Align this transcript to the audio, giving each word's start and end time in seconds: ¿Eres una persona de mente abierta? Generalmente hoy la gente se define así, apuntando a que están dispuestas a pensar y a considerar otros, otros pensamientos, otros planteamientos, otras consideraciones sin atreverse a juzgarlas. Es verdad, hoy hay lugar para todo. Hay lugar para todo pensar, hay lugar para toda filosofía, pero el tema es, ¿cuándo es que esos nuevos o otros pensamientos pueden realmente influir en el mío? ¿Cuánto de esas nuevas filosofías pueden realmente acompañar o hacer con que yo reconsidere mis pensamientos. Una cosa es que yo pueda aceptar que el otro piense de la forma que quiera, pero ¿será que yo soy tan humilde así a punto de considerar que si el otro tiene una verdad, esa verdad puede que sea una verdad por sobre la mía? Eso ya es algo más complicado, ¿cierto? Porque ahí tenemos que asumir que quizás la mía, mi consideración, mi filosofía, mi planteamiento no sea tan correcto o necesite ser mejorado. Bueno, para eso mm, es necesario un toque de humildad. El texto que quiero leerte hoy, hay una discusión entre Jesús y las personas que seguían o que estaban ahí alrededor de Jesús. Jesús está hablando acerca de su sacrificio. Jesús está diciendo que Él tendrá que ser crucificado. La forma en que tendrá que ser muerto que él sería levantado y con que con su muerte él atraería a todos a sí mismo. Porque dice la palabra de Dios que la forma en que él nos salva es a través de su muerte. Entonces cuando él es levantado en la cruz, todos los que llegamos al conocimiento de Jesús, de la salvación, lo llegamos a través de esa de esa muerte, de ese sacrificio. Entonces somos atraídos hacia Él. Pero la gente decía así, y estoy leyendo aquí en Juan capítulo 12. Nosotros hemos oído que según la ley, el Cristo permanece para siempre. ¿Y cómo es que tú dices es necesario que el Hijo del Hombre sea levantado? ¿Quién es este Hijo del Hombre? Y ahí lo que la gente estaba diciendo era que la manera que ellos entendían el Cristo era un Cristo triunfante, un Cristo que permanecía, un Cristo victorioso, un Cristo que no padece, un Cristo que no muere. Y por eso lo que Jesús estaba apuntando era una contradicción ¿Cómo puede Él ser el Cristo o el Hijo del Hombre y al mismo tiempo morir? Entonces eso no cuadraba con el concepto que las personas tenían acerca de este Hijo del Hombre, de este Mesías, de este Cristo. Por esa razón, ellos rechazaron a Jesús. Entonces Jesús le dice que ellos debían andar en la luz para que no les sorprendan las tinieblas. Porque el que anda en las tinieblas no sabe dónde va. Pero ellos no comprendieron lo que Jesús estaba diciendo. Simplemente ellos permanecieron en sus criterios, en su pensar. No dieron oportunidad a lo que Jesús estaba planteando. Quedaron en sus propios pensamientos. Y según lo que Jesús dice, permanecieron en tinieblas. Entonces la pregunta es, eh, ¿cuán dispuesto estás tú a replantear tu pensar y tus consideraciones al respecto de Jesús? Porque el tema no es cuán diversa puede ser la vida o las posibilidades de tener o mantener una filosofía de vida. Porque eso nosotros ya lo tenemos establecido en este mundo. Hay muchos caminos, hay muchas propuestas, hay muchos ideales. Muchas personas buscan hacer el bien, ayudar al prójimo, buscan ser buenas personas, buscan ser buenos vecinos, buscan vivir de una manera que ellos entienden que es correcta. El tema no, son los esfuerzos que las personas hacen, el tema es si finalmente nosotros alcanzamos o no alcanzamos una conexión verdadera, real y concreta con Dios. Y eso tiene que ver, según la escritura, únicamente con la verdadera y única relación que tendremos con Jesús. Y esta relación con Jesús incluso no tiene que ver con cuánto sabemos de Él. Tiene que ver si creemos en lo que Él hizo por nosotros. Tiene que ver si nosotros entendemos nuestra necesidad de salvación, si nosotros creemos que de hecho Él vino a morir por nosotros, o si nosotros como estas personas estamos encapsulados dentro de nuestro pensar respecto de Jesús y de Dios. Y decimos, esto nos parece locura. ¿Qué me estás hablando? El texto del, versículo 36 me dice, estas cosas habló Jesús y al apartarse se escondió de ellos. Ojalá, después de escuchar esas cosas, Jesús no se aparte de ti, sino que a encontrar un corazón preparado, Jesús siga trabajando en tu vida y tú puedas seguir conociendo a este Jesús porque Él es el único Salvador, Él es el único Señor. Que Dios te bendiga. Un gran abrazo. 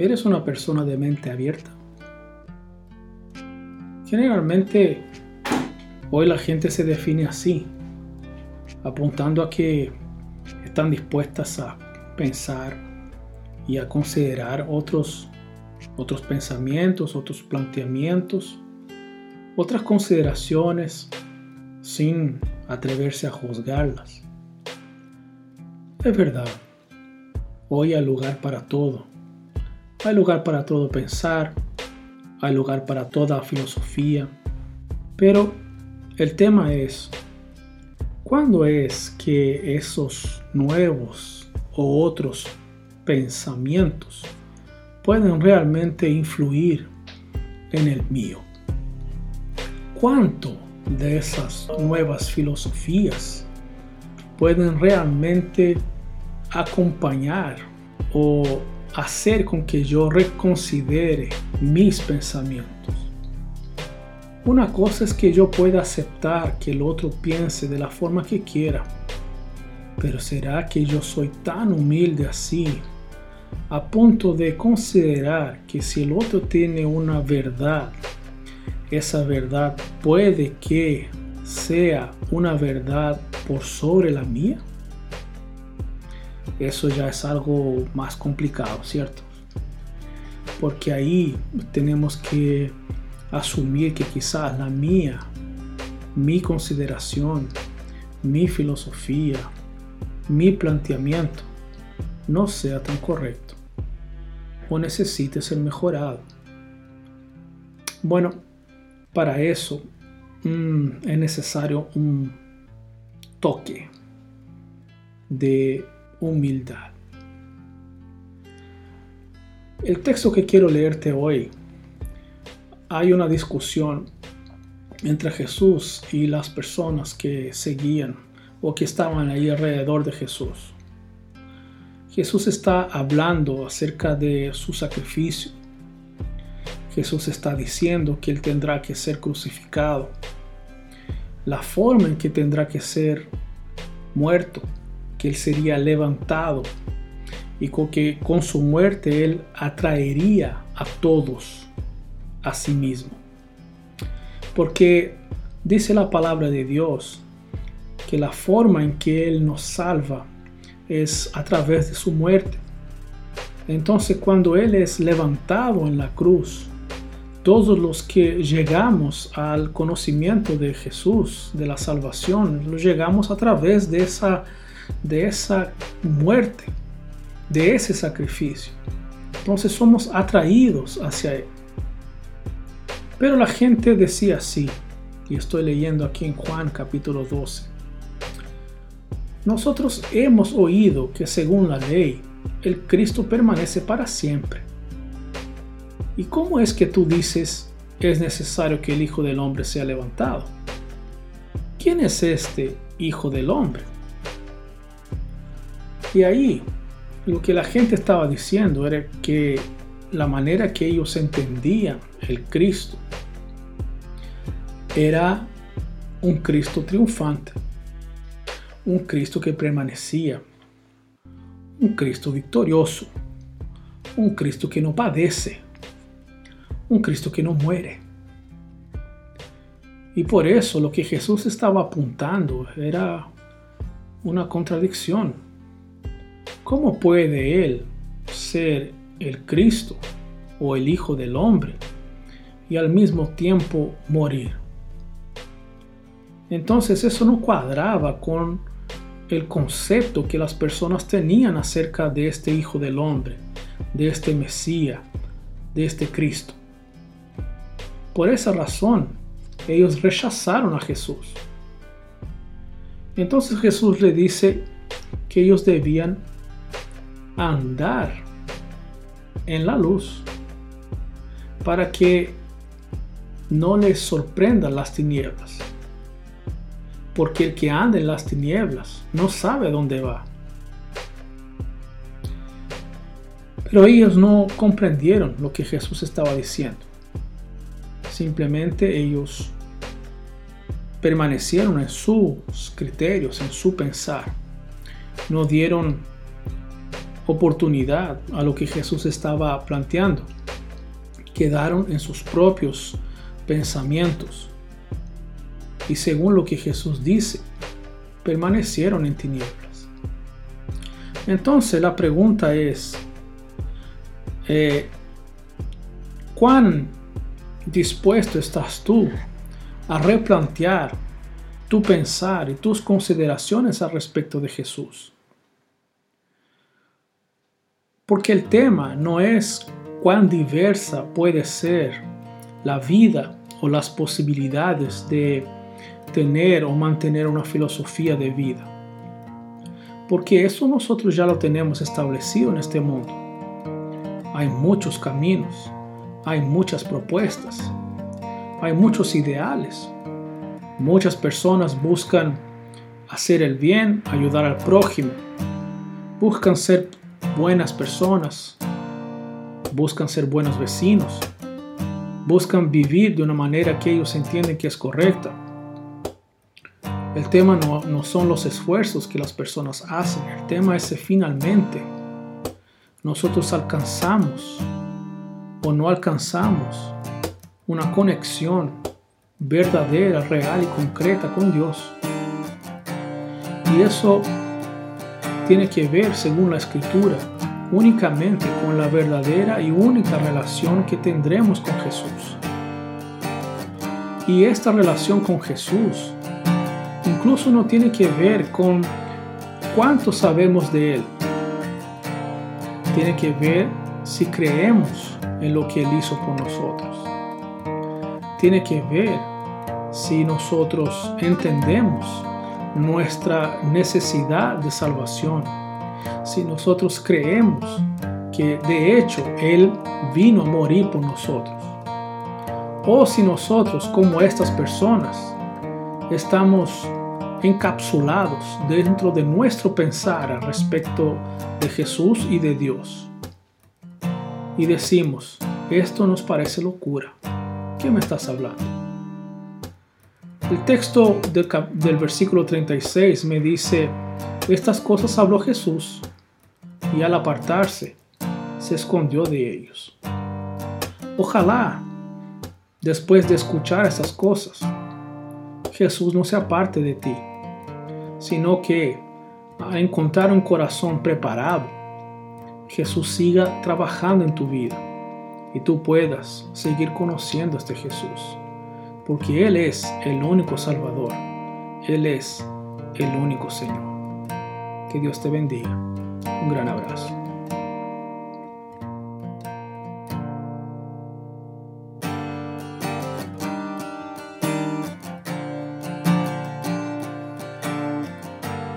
¿Eres 0.00 0.24
una 0.24 0.42
persona 0.42 0.82
de 0.86 0.96
mente 0.96 1.30
abierta? 1.30 1.70
Generalmente 4.06 5.04
hoy 6.10 6.24
la 6.24 6.38
gente 6.38 6.70
se 6.70 6.84
define 6.84 7.26
así, 7.26 7.66
apuntando 8.82 9.42
a 9.42 9.50
que 9.50 9.92
están 10.64 10.90
dispuestas 10.90 11.58
a 11.58 11.76
pensar 12.16 12.78
y 13.68 13.76
a 13.76 13.90
considerar 13.90 14.66
otros, 14.70 15.28
otros 15.98 16.22
pensamientos, 16.22 17.14
otros 17.14 17.42
planteamientos, 17.42 18.58
otras 19.54 19.82
consideraciones 19.82 21.10
sin 21.82 22.40
atreverse 22.68 23.26
a 23.26 23.32
juzgarlas. 23.32 24.24
Es 26.02 26.16
verdad, 26.16 26.48
hoy 27.68 27.92
hay 27.92 28.02
lugar 28.02 28.40
para 28.40 28.66
todo. 28.66 29.09
Hay 30.02 30.14
lugar 30.14 30.42
para 30.42 30.64
todo 30.64 30.88
pensar, 30.88 31.52
hay 32.40 32.54
lugar 32.54 32.86
para 32.86 33.10
toda 33.10 33.42
filosofía, 33.42 34.26
pero 35.16 35.52
el 36.16 36.36
tema 36.36 36.72
es, 36.72 37.10
¿cuándo 38.24 38.64
es 38.64 39.14
que 39.22 39.76
esos 39.76 40.42
nuevos 40.54 41.50
o 41.72 42.02
otros 42.02 42.46
pensamientos 43.04 44.24
pueden 45.04 45.38
realmente 45.38 46.08
influir 46.08 46.88
en 47.72 47.86
el 47.86 48.02
mío? 48.08 48.38
¿Cuánto 50.00 50.56
de 50.98 51.18
esas 51.18 51.68
nuevas 51.78 52.30
filosofías 52.30 53.44
pueden 54.38 54.80
realmente 54.80 55.76
acompañar 56.52 57.56
o 58.14 58.62
hacer 58.94 59.44
con 59.44 59.64
que 59.64 59.84
yo 59.84 60.10
reconsidere 60.10 61.28
mis 61.60 62.00
pensamientos. 62.00 62.94
Una 64.44 64.72
cosa 64.72 65.04
es 65.04 65.14
que 65.14 65.32
yo 65.32 65.50
pueda 65.50 65.82
aceptar 65.82 66.58
que 66.58 66.70
el 66.72 66.82
otro 66.82 67.10
piense 67.10 67.68
de 67.68 67.78
la 67.78 67.88
forma 67.88 68.24
que 68.24 68.42
quiera, 68.42 68.84
pero 70.00 70.18
¿será 70.18 70.66
que 70.66 70.84
yo 70.84 71.02
soy 71.02 71.28
tan 71.44 71.72
humilde 71.72 72.26
así 72.26 72.66
a 73.68 73.84
punto 73.84 74.32
de 74.32 74.56
considerar 74.56 75.60
que 75.66 75.82
si 75.82 76.04
el 76.04 76.12
otro 76.12 76.40
tiene 76.40 76.86
una 76.86 77.20
verdad, 77.20 77.92
esa 78.90 79.22
verdad 79.24 79.76
puede 80.02 80.54
que 80.60 81.08
sea 81.44 82.10
una 82.30 82.54
verdad 82.54 83.20
por 83.46 83.62
sobre 83.62 84.10
la 84.10 84.22
mía? 84.22 84.58
Eso 86.60 86.88
ya 86.88 87.08
es 87.08 87.24
algo 87.24 87.86
más 87.94 88.16
complicado, 88.16 88.84
¿cierto? 88.84 89.22
Porque 90.60 90.92
ahí 90.92 91.36
tenemos 91.72 92.18
que 92.18 92.70
asumir 93.30 93.94
que 93.94 94.04
quizás 94.04 94.58
la 94.58 94.68
mía, 94.68 95.20
mi 96.14 96.40
consideración, 96.40 97.48
mi 98.22 98.46
filosofía, 98.46 99.38
mi 100.28 100.52
planteamiento 100.52 101.42
no 102.28 102.46
sea 102.46 102.82
tan 102.82 102.98
correcto 102.98 103.54
o 104.68 104.78
necesite 104.78 105.40
ser 105.40 105.58
mejorado. 105.58 106.20
Bueno, 108.02 108.30
para 109.12 109.40
eso 109.40 109.82
mm, 110.44 110.88
es 111.08 111.18
necesario 111.18 111.88
un 111.94 112.32
toque 113.40 113.88
de 115.28 115.84
humildad. 116.20 116.90
El 119.82 120.00
texto 120.00 120.30
que 120.30 120.44
quiero 120.44 120.68
leerte 120.68 121.12
hoy, 121.12 121.50
hay 122.88 123.12
una 123.12 123.26
discusión 123.26 124.10
entre 125.02 125.30
Jesús 125.30 126.02
y 126.12 126.26
las 126.26 126.50
personas 126.50 127.14
que 127.14 127.52
seguían 127.54 128.16
o 128.60 128.74
que 128.74 128.84
estaban 128.84 129.30
ahí 129.30 129.48
alrededor 129.48 130.04
de 130.04 130.12
Jesús. 130.12 130.74
Jesús 132.10 132.46
está 132.46 132.82
hablando 132.82 133.66
acerca 133.66 134.14
de 134.14 134.50
su 134.52 134.72
sacrificio. 134.74 135.52
Jesús 136.94 137.28
está 137.28 137.54
diciendo 137.54 138.18
que 138.20 138.32
Él 138.32 138.42
tendrá 138.42 138.82
que 138.82 138.94
ser 138.94 139.20
crucificado. 139.20 140.10
La 141.46 141.62
forma 141.62 142.08
en 142.08 142.16
que 142.16 142.28
tendrá 142.28 142.68
que 142.68 142.80
ser 142.80 143.28
muerto 144.14 144.60
que 145.20 145.28
él 145.28 145.34
sería 145.34 145.76
levantado 145.76 146.62
y 147.60 147.68
con 147.68 147.88
que 147.88 148.18
con 148.22 148.40
su 148.42 148.62
muerte 148.62 149.22
él 149.22 149.42
atraería 149.54 150.62
a 150.74 150.86
todos 151.00 151.68
a 152.42 152.54
sí 152.54 152.72
mismo. 152.72 153.10
Porque 154.56 155.14
dice 155.62 155.92
la 155.92 156.08
palabra 156.08 156.48
de 156.48 156.64
Dios 156.64 157.20
que 158.08 158.16
la 158.16 158.32
forma 158.32 158.82
en 158.82 158.98
que 158.98 159.28
él 159.28 159.44
nos 159.44 159.60
salva 159.60 160.24
es 160.88 161.30
a 161.34 161.44
través 161.44 161.90
de 161.90 161.94
su 161.94 162.12
muerte. 162.12 162.56
Entonces 163.68 164.16
cuando 164.16 164.56
él 164.56 164.74
es 164.74 165.00
levantado 165.00 165.86
en 165.86 165.98
la 165.98 166.08
cruz, 166.08 166.66
todos 167.42 167.78
los 167.78 168.02
que 168.02 168.42
llegamos 168.42 169.30
al 169.34 169.72
conocimiento 169.72 170.56
de 170.56 170.72
Jesús, 170.72 171.50
de 171.52 171.66
la 171.66 171.76
salvación, 171.76 172.70
lo 172.70 172.78
llegamos 172.78 173.30
a 173.30 173.36
través 173.36 173.90
de 173.90 173.98
esa 173.98 174.44
de 175.02 175.26
esa 175.26 175.72
muerte, 176.02 176.64
de 177.48 177.74
ese 177.74 177.94
sacrificio. 177.94 178.72
Entonces 179.38 179.72
somos 179.72 180.10
atraídos 180.12 181.00
hacia 181.02 181.34
Él. 181.34 181.44
Pero 183.18 183.36
la 183.36 183.46
gente 183.46 183.94
decía 183.96 184.38
así, 184.38 184.68
y 185.28 185.36
estoy 185.36 185.62
leyendo 185.62 186.04
aquí 186.04 186.24
en 186.24 186.34
Juan 186.34 186.70
capítulo 186.70 187.24
12. 187.24 187.64
Nosotros 189.44 190.02
hemos 190.12 190.52
oído 190.52 191.12
que 191.12 191.26
según 191.26 191.68
la 191.68 191.78
ley, 191.78 192.20
el 192.62 192.80
Cristo 192.80 193.26
permanece 193.26 193.80
para 193.80 194.06
siempre. 194.06 194.60
¿Y 196.16 196.24
cómo 196.24 196.60
es 196.60 196.74
que 196.74 196.86
tú 196.86 197.04
dices 197.06 197.70
es 198.00 198.20
necesario 198.20 198.80
que 198.80 198.94
el 198.94 199.02
Hijo 199.02 199.22
del 199.22 199.38
Hombre 199.38 199.64
sea 199.64 199.84
levantado? 199.84 200.44
¿Quién 201.78 202.00
es 202.00 202.22
este 202.22 202.76
Hijo 202.98 203.30
del 203.30 203.50
Hombre? 203.50 203.82
Y 206.14 206.22
ahí 206.24 206.62
lo 207.26 207.40
que 207.40 207.54
la 207.54 207.64
gente 207.64 207.94
estaba 207.94 208.26
diciendo 208.26 208.86
era 208.86 209.06
que 209.22 209.60
la 210.12 210.26
manera 210.26 210.72
que 210.72 210.86
ellos 210.86 211.16
entendían 211.16 212.00
el 212.20 212.42
Cristo 212.44 212.96
era 214.96 215.46
un 216.22 216.38
Cristo 216.38 216.82
triunfante, 216.82 217.52
un 218.84 219.00
Cristo 219.00 219.40
que 219.40 219.52
permanecía, 219.52 220.42
un 221.78 221.94
Cristo 221.94 222.32
victorioso, 222.32 223.06
un 224.16 224.34
Cristo 224.34 224.68
que 224.68 224.82
no 224.82 224.94
padece, 224.94 225.60
un 226.88 227.00
Cristo 227.00 227.30
que 227.30 227.42
no 227.42 227.54
muere. 227.54 228.00
Y 230.16 230.24
por 230.24 230.46
eso 230.46 230.80
lo 230.80 230.90
que 230.90 231.04
Jesús 231.04 231.46
estaba 231.46 231.82
apuntando 231.82 232.66
era 232.76 233.28
una 234.24 234.48
contradicción 234.48 235.49
¿Cómo 236.70 237.00
puede 237.00 237.64
Él 237.64 237.82
ser 238.26 238.92
el 239.18 239.44
Cristo 239.44 239.96
o 240.60 240.76
el 240.76 240.88
Hijo 240.88 241.16
del 241.16 241.34
Hombre 241.34 241.74
y 242.68 242.76
al 242.76 242.88
mismo 242.90 243.30
tiempo 243.30 243.92
morir? 244.06 244.52
Entonces 246.48 247.02
eso 247.02 247.24
no 247.24 247.40
cuadraba 247.40 248.20
con 248.20 248.60
el 249.30 249.48
concepto 249.48 250.28
que 250.28 250.38
las 250.38 250.54
personas 250.54 251.08
tenían 251.08 251.56
acerca 251.56 252.08
de 252.08 252.28
este 252.28 252.52
Hijo 252.54 252.78
del 252.78 253.00
Hombre, 253.00 253.34
de 253.92 254.06
este 254.06 254.32
Mesías, 254.32 255.00
de 255.74 255.86
este 255.86 256.06
Cristo. 256.06 256.54
Por 258.14 258.28
esa 258.28 258.52
razón, 258.52 259.08
ellos 259.66 260.00
rechazaron 260.00 260.72
a 260.76 260.80
Jesús. 260.80 261.34
Entonces 263.16 263.58
Jesús 263.58 264.00
le 264.00 264.12
dice 264.12 264.62
que 265.28 265.42
ellos 265.42 265.64
debían 265.64 266.30
andar 267.48 268.12
en 269.46 269.66
la 269.66 269.76
luz 269.76 270.22
para 271.64 271.90
que 271.90 272.34
no 273.48 273.76
les 273.76 273.98
sorprendan 273.98 274.74
las 274.74 274.92
tinieblas. 274.94 275.58
Porque 277.14 277.46
el 277.46 277.54
que 277.54 277.70
anda 277.70 277.98
en 277.98 278.06
las 278.06 278.24
tinieblas 278.24 279.02
no 279.12 279.28
sabe 279.28 279.70
dónde 279.70 280.00
va. 280.00 280.24
Pero 283.64 283.86
ellos 283.86 284.16
no 284.16 284.46
comprendieron 284.56 285.36
lo 285.40 285.52
que 285.52 285.64
Jesús 285.64 286.02
estaba 286.02 286.34
diciendo. 286.34 286.80
Simplemente 288.10 288.98
ellos 288.98 289.50
permanecieron 291.00 291.80
en 291.80 291.88
sus 291.88 292.72
criterios, 292.74 293.40
en 293.40 293.50
su 293.50 293.74
pensar. 293.74 294.24
No 295.28 295.44
dieron 295.44 296.09
oportunidad 297.30 298.20
a 298.32 298.42
lo 298.42 298.54
que 298.54 298.66
Jesús 298.66 299.06
estaba 299.06 299.64
planteando. 299.64 300.22
Quedaron 301.34 301.90
en 301.90 302.00
sus 302.00 302.22
propios 302.22 302.96
pensamientos. 303.46 304.48
Y 305.88 305.96
según 305.96 306.34
lo 306.34 306.44
que 306.44 306.56
Jesús 306.56 307.02
dice, 307.02 307.40
permanecieron 308.22 309.06
en 309.06 309.14
tinieblas. 309.14 309.88
Entonces 311.26 311.80
la 311.80 311.94
pregunta 311.96 312.54
es, 312.54 312.96
eh, 314.48 314.88
¿cuán 316.34 316.88
dispuesto 317.66 318.38
estás 318.38 318.82
tú 318.84 319.08
a 319.88 319.98
replantear 319.98 320.92
tu 321.68 321.82
pensar 321.82 322.50
y 322.50 322.54
tus 322.54 322.80
consideraciones 322.80 323.82
al 323.82 323.92
respecto 323.92 324.40
de 324.40 324.48
Jesús? 324.48 325.12
Porque 328.10 328.32
el 328.32 328.46
tema 328.46 328.96
no 328.96 329.20
es 329.20 329.68
cuán 330.02 330.28
diversa 330.28 331.04
puede 331.14 331.44
ser 331.44 331.92
la 332.64 332.80
vida 332.80 333.38
o 333.60 333.68
las 333.68 333.88
posibilidades 333.88 335.08
de 335.08 335.46
tener 336.12 336.64
o 336.64 336.72
mantener 336.72 337.28
una 337.28 337.44
filosofía 337.44 338.16
de 338.16 338.30
vida. 338.30 338.66
Porque 340.08 340.44
eso 340.44 340.66
nosotros 340.66 341.14
ya 341.14 341.24
lo 341.24 341.38
tenemos 341.38 341.82
establecido 341.82 342.50
en 342.50 342.56
este 342.56 342.80
mundo. 342.80 343.14
Hay 344.34 344.48
muchos 344.48 344.98
caminos, 344.98 345.70
hay 346.24 346.40
muchas 346.40 346.82
propuestas, 346.82 347.70
hay 348.60 348.72
muchos 348.72 349.14
ideales. 349.14 349.88
Muchas 350.80 351.14
personas 351.14 351.80
buscan 351.80 352.36
hacer 353.08 353.40
el 353.40 353.54
bien, 353.54 354.02
ayudar 354.06 354.46
al 354.46 354.56
prójimo, 354.56 355.12
buscan 356.20 356.56
ser 356.56 356.88
buenas 357.36 357.72
personas, 357.72 358.56
buscan 359.72 360.08
ser 360.08 360.26
buenos 360.26 360.58
vecinos, 360.58 361.18
buscan 362.26 362.70
vivir 362.70 363.16
de 363.16 363.22
una 363.22 363.34
manera 363.34 363.78
que 363.78 363.92
ellos 363.92 364.14
entienden 364.14 364.56
que 364.56 364.66
es 364.66 364.76
correcta. 364.76 365.30
El 367.14 367.28
tema 367.28 367.56
no, 367.56 368.02
son 368.04 368.28
los 368.28 368.46
esfuerzos 368.46 369.08
que 369.08 369.18
las 369.18 369.32
personas 369.32 369.84
hacen, 369.88 370.22
el 370.28 370.46
tema 370.46 370.76
es 370.76 370.84
si 370.84 370.96
finalmente 370.96 371.82
nosotros 373.02 373.52
alcanzamos 373.52 374.58
o 375.64 375.72
no 375.72 375.88
alcanzamos 375.88 376.94
una 377.66 377.90
conexión 377.92 378.72
verdadera, 379.38 380.20
real 380.20 380.62
y 380.62 380.66
concreta 380.66 381.32
con 381.34 381.52
Dios. 381.52 381.92
Y 383.74 383.82
eso 383.82 384.22
tiene 385.50 385.68
que 385.68 385.88
ver, 385.88 386.14
según 386.14 386.48
la 386.50 386.58
escritura, 386.58 387.16
únicamente 387.72 388.46
con 388.64 388.78
la 388.78 388.86
verdadera 388.86 389.60
y 389.60 389.72
única 389.72 390.16
relación 390.16 390.84
que 390.84 390.96
tendremos 390.96 391.58
con 391.58 391.74
Jesús. 391.80 392.36
Y 394.28 394.44
esta 394.44 394.70
relación 394.70 395.18
con 395.18 395.40
Jesús 395.40 396.12
incluso 397.04 397.50
no 397.50 397.64
tiene 397.64 397.90
que 397.90 398.06
ver 398.06 398.52
con 398.52 398.82
cuánto 399.74 400.12
sabemos 400.12 400.72
de 400.72 400.94
Él. 400.94 401.04
Tiene 402.94 403.16
que 403.16 403.32
ver 403.32 403.66
si 404.04 404.26
creemos 404.26 405.18
en 405.40 405.52
lo 405.52 405.66
que 405.66 405.82
Él 405.82 405.88
hizo 405.98 406.16
por 406.24 406.40
nosotros. 406.40 406.96
Tiene 408.38 408.62
que 408.62 408.82
ver 408.82 409.18
si 409.90 410.22
nosotros 410.22 411.12
entendemos 411.18 412.06
nuestra 412.74 413.60
necesidad 413.62 414.56
de 414.56 414.70
salvación, 414.70 415.44
si 416.24 416.44
nosotros 416.44 417.00
creemos 417.00 417.64
que 418.32 418.58
de 418.58 418.98
hecho 418.98 419.24
Él 419.38 419.72
vino 420.14 420.42
a 420.42 420.46
morir 420.46 420.88
por 420.90 421.02
nosotros, 421.02 421.62
o 422.86 423.04
si 423.04 423.22
nosotros 423.22 423.86
como 423.88 424.20
estas 424.20 424.50
personas 424.52 425.34
estamos 426.10 426.88
encapsulados 427.42 428.44
dentro 428.68 429.10
de 429.10 429.22
nuestro 429.22 429.74
pensar 429.74 430.44
respecto 430.44 431.16
de 431.60 431.68
Jesús 431.68 432.26
y 432.30 432.38
de 432.38 432.54
Dios. 432.54 433.08
Y 434.56 434.66
decimos, 434.66 435.38
esto 435.70 436.06
nos 436.06 436.22
parece 436.22 436.62
locura. 436.62 437.14
¿Qué 437.78 437.90
me 437.90 438.00
estás 438.00 438.28
hablando? 438.28 438.79
El 440.50 440.64
texto 440.64 441.20
del, 441.32 441.96
versículo 441.96 442.44
36 442.44 443.24
me 443.24 443.38
dice, 443.38 443.88
estas 444.48 444.80
cosas 444.80 445.16
habló 445.16 445.38
Jesús 445.38 446.02
y 446.96 447.02
al 447.02 447.14
apartarse 447.14 447.94
se 448.58 448.74
escondió 448.74 449.22
de 449.22 449.48
ellos. 449.48 449.96
Ojalá, 451.16 451.80
después 452.80 453.28
de 453.28 453.36
escuchar 453.36 453.86
esas 453.86 454.10
cosas, 454.10 454.60
Jesús 455.70 456.12
no 456.12 456.24
se 456.24 456.34
aparte 456.34 456.82
de 456.82 456.94
ti, 456.94 457.14
sino 458.18 458.60
que 458.60 458.98
a 459.60 459.78
encontrar 459.78 460.32
un 460.32 460.40
corazón 460.40 461.00
preparado, 461.00 461.68
Jesús 462.66 463.08
siga 463.08 463.62
trabajando 463.62 464.24
en 464.24 464.34
tu 464.34 464.48
vida 464.48 464.76
y 465.54 465.60
tú 465.60 465.80
puedas 465.80 466.48
seguir 466.54 466.92
conociendo 466.92 467.56
a 467.56 467.58
este 467.58 467.76
Jesús 467.76 468.36
porque 469.10 469.44
Él 469.44 469.56
es 469.56 469.92
el 470.04 470.22
único 470.22 470.56
Salvador, 470.56 471.12
Él 471.88 472.06
es 472.06 472.46
el 472.94 473.08
único 473.16 473.50
Señor. 473.50 474.28
Que 474.88 475.00
Dios 475.00 475.20
te 475.20 475.28
bendiga. 475.28 475.68
Un 475.68 476.48
gran 476.48 476.68
abrazo. 476.68 477.19